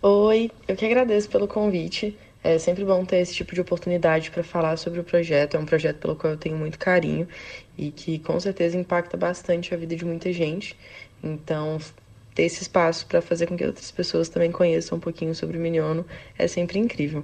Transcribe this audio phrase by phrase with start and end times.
[0.02, 2.18] Oi, eu que agradeço pelo convite.
[2.44, 5.56] É sempre bom ter esse tipo de oportunidade para falar sobre o projeto.
[5.56, 7.26] É um projeto pelo qual eu tenho muito carinho
[7.78, 10.78] e que com certeza impacta bastante a vida de muita gente.
[11.24, 11.80] Então,
[12.36, 15.62] ter esse espaço para fazer com que outras pessoas também conheçam um pouquinho sobre o
[15.62, 16.06] Miniono
[16.38, 17.24] é sempre incrível.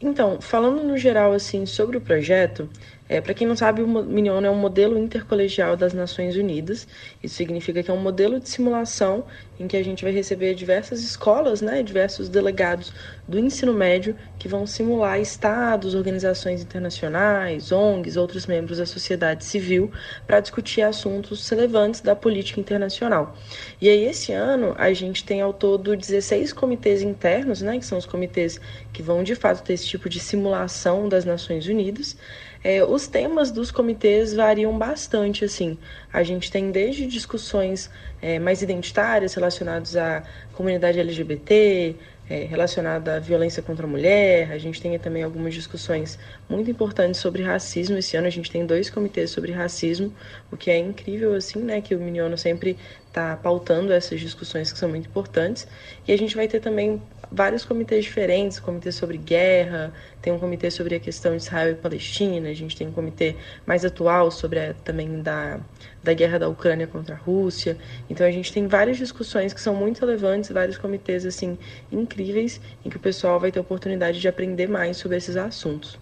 [0.00, 2.70] Então, falando no geral assim sobre o projeto,
[3.10, 6.86] é, Para quem não sabe, o Minion é um modelo intercolegial das Nações Unidas.
[7.20, 9.24] Isso significa que é um modelo de simulação
[9.58, 12.92] em que a gente vai receber diversas escolas, né, diversos delegados
[13.26, 19.90] do ensino médio que vão simular estados, organizações internacionais, ONGs, outros membros da sociedade civil
[20.24, 23.36] para discutir assuntos relevantes da política internacional.
[23.80, 27.98] E aí esse ano a gente tem ao todo 16 comitês internos, né, que são
[27.98, 28.60] os comitês
[28.92, 32.16] que vão de fato ter esse tipo de simulação das Nações Unidas.
[32.62, 35.78] É, os temas dos comitês variam bastante, assim.
[36.12, 37.90] A gente tem desde discussões
[38.20, 40.22] é, mais identitárias relacionadas à
[40.52, 41.96] comunidade LGBT,
[42.28, 44.52] é, relacionada à violência contra a mulher.
[44.52, 46.18] A gente tem também algumas discussões
[46.48, 47.96] muito importantes sobre racismo.
[47.96, 50.12] Esse ano a gente tem dois comitês sobre racismo,
[50.52, 51.80] o que é incrível, assim, né?
[51.80, 52.76] Que o Miniono sempre
[53.08, 55.66] está pautando essas discussões que são muito importantes.
[56.06, 60.70] E a gente vai ter também vários comitês diferentes, comitê sobre guerra, tem um comitê
[60.70, 64.58] sobre a questão de Israel e Palestina, a gente tem um comitê mais atual sobre
[64.58, 65.60] a, também da,
[66.02, 67.76] da guerra da Ucrânia contra a Rússia.
[68.08, 71.56] Então a gente tem várias discussões que são muito relevantes, vários comitês assim
[71.92, 75.98] incríveis em que o pessoal vai ter oportunidade de aprender mais sobre esses assuntos.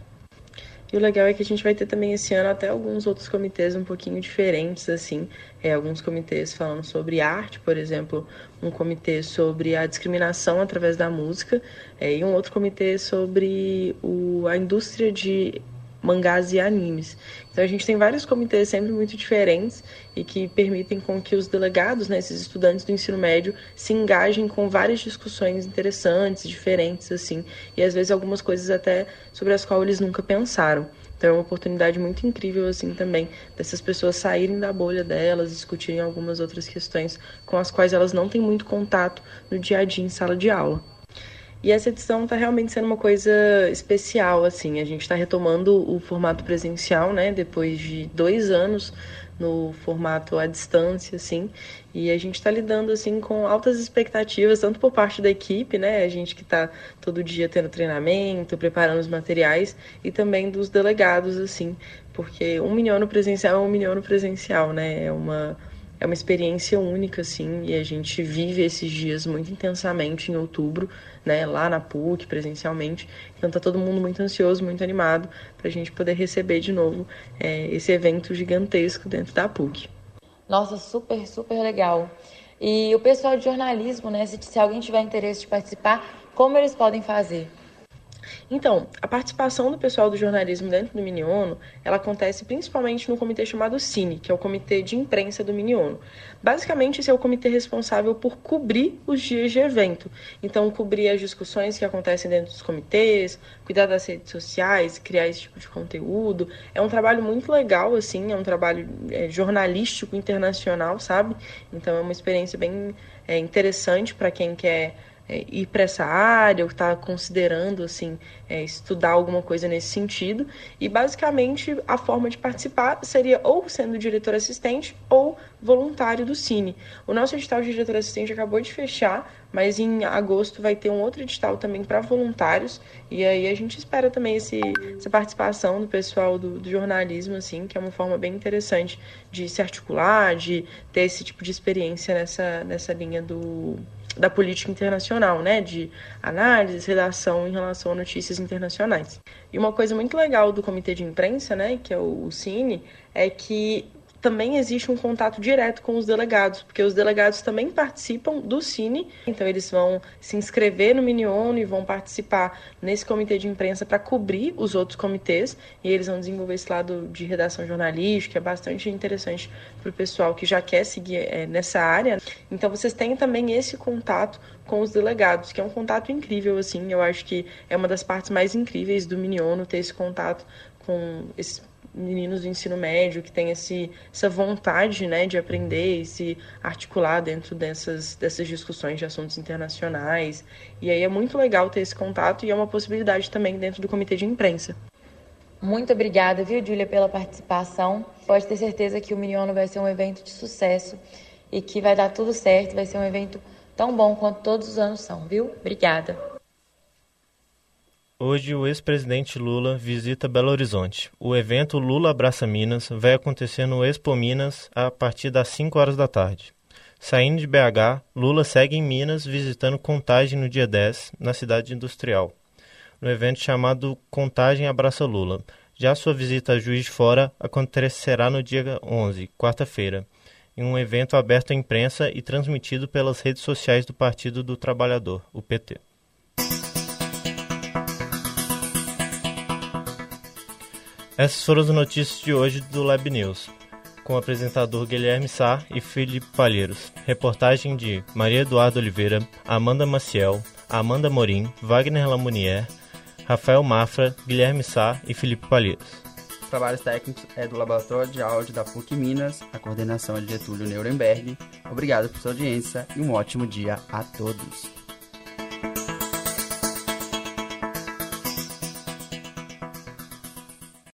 [0.90, 3.28] E o legal é que a gente vai ter também esse ano até alguns outros
[3.28, 5.28] comitês um pouquinho diferentes, assim.
[5.62, 8.26] É, alguns comitês falando sobre arte, por exemplo,
[8.62, 11.60] um comitê sobre a discriminação através da música,
[12.00, 15.60] é, e um outro comitê sobre o, a indústria de
[16.02, 17.16] mangás e animes.
[17.50, 19.82] Então a gente tem vários comitês sempre muito diferentes
[20.14, 24.46] e que permitem com que os delegados, né, esses estudantes do ensino médio, se engajem
[24.48, 27.44] com várias discussões interessantes, diferentes assim,
[27.76, 30.88] e às vezes algumas coisas até sobre as quais eles nunca pensaram.
[31.16, 36.00] Então é uma oportunidade muito incrível assim também dessas pessoas saírem da bolha delas, discutirem
[36.00, 40.04] algumas outras questões com as quais elas não têm muito contato no dia a dia
[40.04, 40.97] em sala de aula.
[41.62, 43.30] E essa edição está realmente sendo uma coisa
[43.70, 44.80] especial, assim.
[44.80, 47.32] A gente está retomando o formato presencial, né?
[47.32, 48.92] Depois de dois anos
[49.38, 51.50] no formato à distância, assim.
[51.94, 56.04] E a gente está lidando, assim, com altas expectativas, tanto por parte da equipe, né?
[56.04, 61.38] A gente que está todo dia tendo treinamento, preparando os materiais, e também dos delegados,
[61.38, 61.76] assim.
[62.12, 65.04] Porque um miniono presencial é um miniono presencial, né?
[65.04, 65.56] É uma
[66.00, 70.88] é uma experiência única, assim, e a gente vive esses dias muito intensamente em outubro,
[71.24, 73.08] né, lá na PUC, presencialmente.
[73.36, 77.06] Então tá todo mundo muito ansioso, muito animado para a gente poder receber de novo
[77.40, 79.88] é, esse evento gigantesco dentro da PUC.
[80.48, 82.10] Nossa, super, super legal.
[82.60, 86.74] E o pessoal de jornalismo, né, se, se alguém tiver interesse de participar, como eles
[86.74, 87.48] podem fazer?
[88.50, 93.44] Então, a participação do pessoal do jornalismo dentro do Miniono, ela acontece principalmente no comitê
[93.44, 96.00] chamado Cine, que é o comitê de imprensa do Miniono.
[96.42, 100.10] Basicamente, esse é o comitê responsável por cobrir os dias de evento.
[100.42, 105.42] Então, cobrir as discussões que acontecem dentro dos comitês, cuidar das redes sociais, criar esse
[105.42, 106.48] tipo de conteúdo.
[106.74, 111.34] É um trabalho muito legal, assim, é um trabalho é, jornalístico internacional, sabe?
[111.72, 112.94] Então, é uma experiência bem
[113.26, 114.94] é, interessante para quem quer
[115.28, 118.18] é, ir para essa área ou está considerando assim
[118.48, 120.46] é, estudar alguma coisa nesse sentido
[120.80, 126.76] e basicamente a forma de participar seria ou sendo diretor assistente ou voluntário do Cine.
[127.06, 131.00] O nosso edital de diretor assistente acabou de fechar, mas em agosto vai ter um
[131.00, 132.80] outro edital também para voluntários
[133.10, 134.60] e aí a gente espera também esse,
[134.96, 138.98] essa participação do pessoal do, do jornalismo assim que é uma forma bem interessante
[139.30, 143.78] de se articular, de ter esse tipo de experiência nessa nessa linha do
[144.18, 145.90] da política internacional, né, de
[146.22, 149.20] análise, redação em relação a notícias internacionais.
[149.52, 152.82] E uma coisa muito legal do comitê de imprensa, né, que é o Cine,
[153.14, 153.86] é que
[154.20, 159.08] também existe um contato direto com os delegados, porque os delegados também participam do Cine,
[159.26, 163.98] então eles vão se inscrever no Miniono e vão participar nesse comitê de imprensa para
[163.98, 168.40] cobrir os outros comitês, e eles vão desenvolver esse lado de redação jornalística, que é
[168.40, 172.18] bastante interessante para o pessoal que já quer seguir é, nessa área.
[172.50, 176.92] Então vocês têm também esse contato com os delegados, que é um contato incrível, assim,
[176.92, 180.44] eu acho que é uma das partes mais incríveis do Miniono ter esse contato
[180.84, 181.62] com esses
[181.98, 187.20] meninos do ensino médio que têm esse, essa vontade né, de aprender e se articular
[187.20, 190.44] dentro dessas, dessas discussões de assuntos internacionais.
[190.80, 193.88] E aí é muito legal ter esse contato e é uma possibilidade também dentro do
[193.88, 194.76] comitê de imprensa.
[195.60, 198.06] Muito obrigada, viu, Júlia, pela participação.
[198.26, 200.96] Pode ter certeza que o Miniono vai ser um evento de sucesso
[201.50, 203.40] e que vai dar tudo certo, vai ser um evento
[203.76, 205.50] tão bom quanto todos os anos são, viu?
[205.60, 206.37] Obrigada.
[208.20, 211.08] Hoje, o ex-presidente Lula visita Belo Horizonte.
[211.20, 215.96] O evento Lula Abraça Minas vai acontecer no Expo Minas a partir das 5 horas
[215.96, 216.52] da tarde.
[216.98, 222.32] Saindo de BH, Lula segue em Minas visitando Contagem no dia 10, na cidade industrial,
[223.00, 225.40] no evento chamado Contagem Abraça Lula.
[225.76, 230.04] Já sua visita a Juiz de Fora acontecerá no dia 11, quarta-feira,
[230.56, 235.22] em um evento aberto à imprensa e transmitido pelas redes sociais do Partido do Trabalhador,
[235.32, 235.76] o PT.
[241.18, 243.50] Essas foram as notícias de hoje do Lab News,
[244.04, 246.92] com o apresentador Guilherme Sá e Felipe Palheiros.
[247.04, 252.68] Reportagem de Maria Eduardo Oliveira, Amanda Maciel, Amanda Morim, Wagner Lamounier,
[253.26, 255.88] Rafael Mafra, Guilherme Sá e Felipe Palheiros.
[256.40, 260.30] Os trabalhos técnicos é do Laboratório de Áudio da PUC Minas, a coordenação é de
[260.30, 261.36] Getúlio Nuremberg.
[261.68, 264.77] Obrigado por sua audiência e um ótimo dia a todos.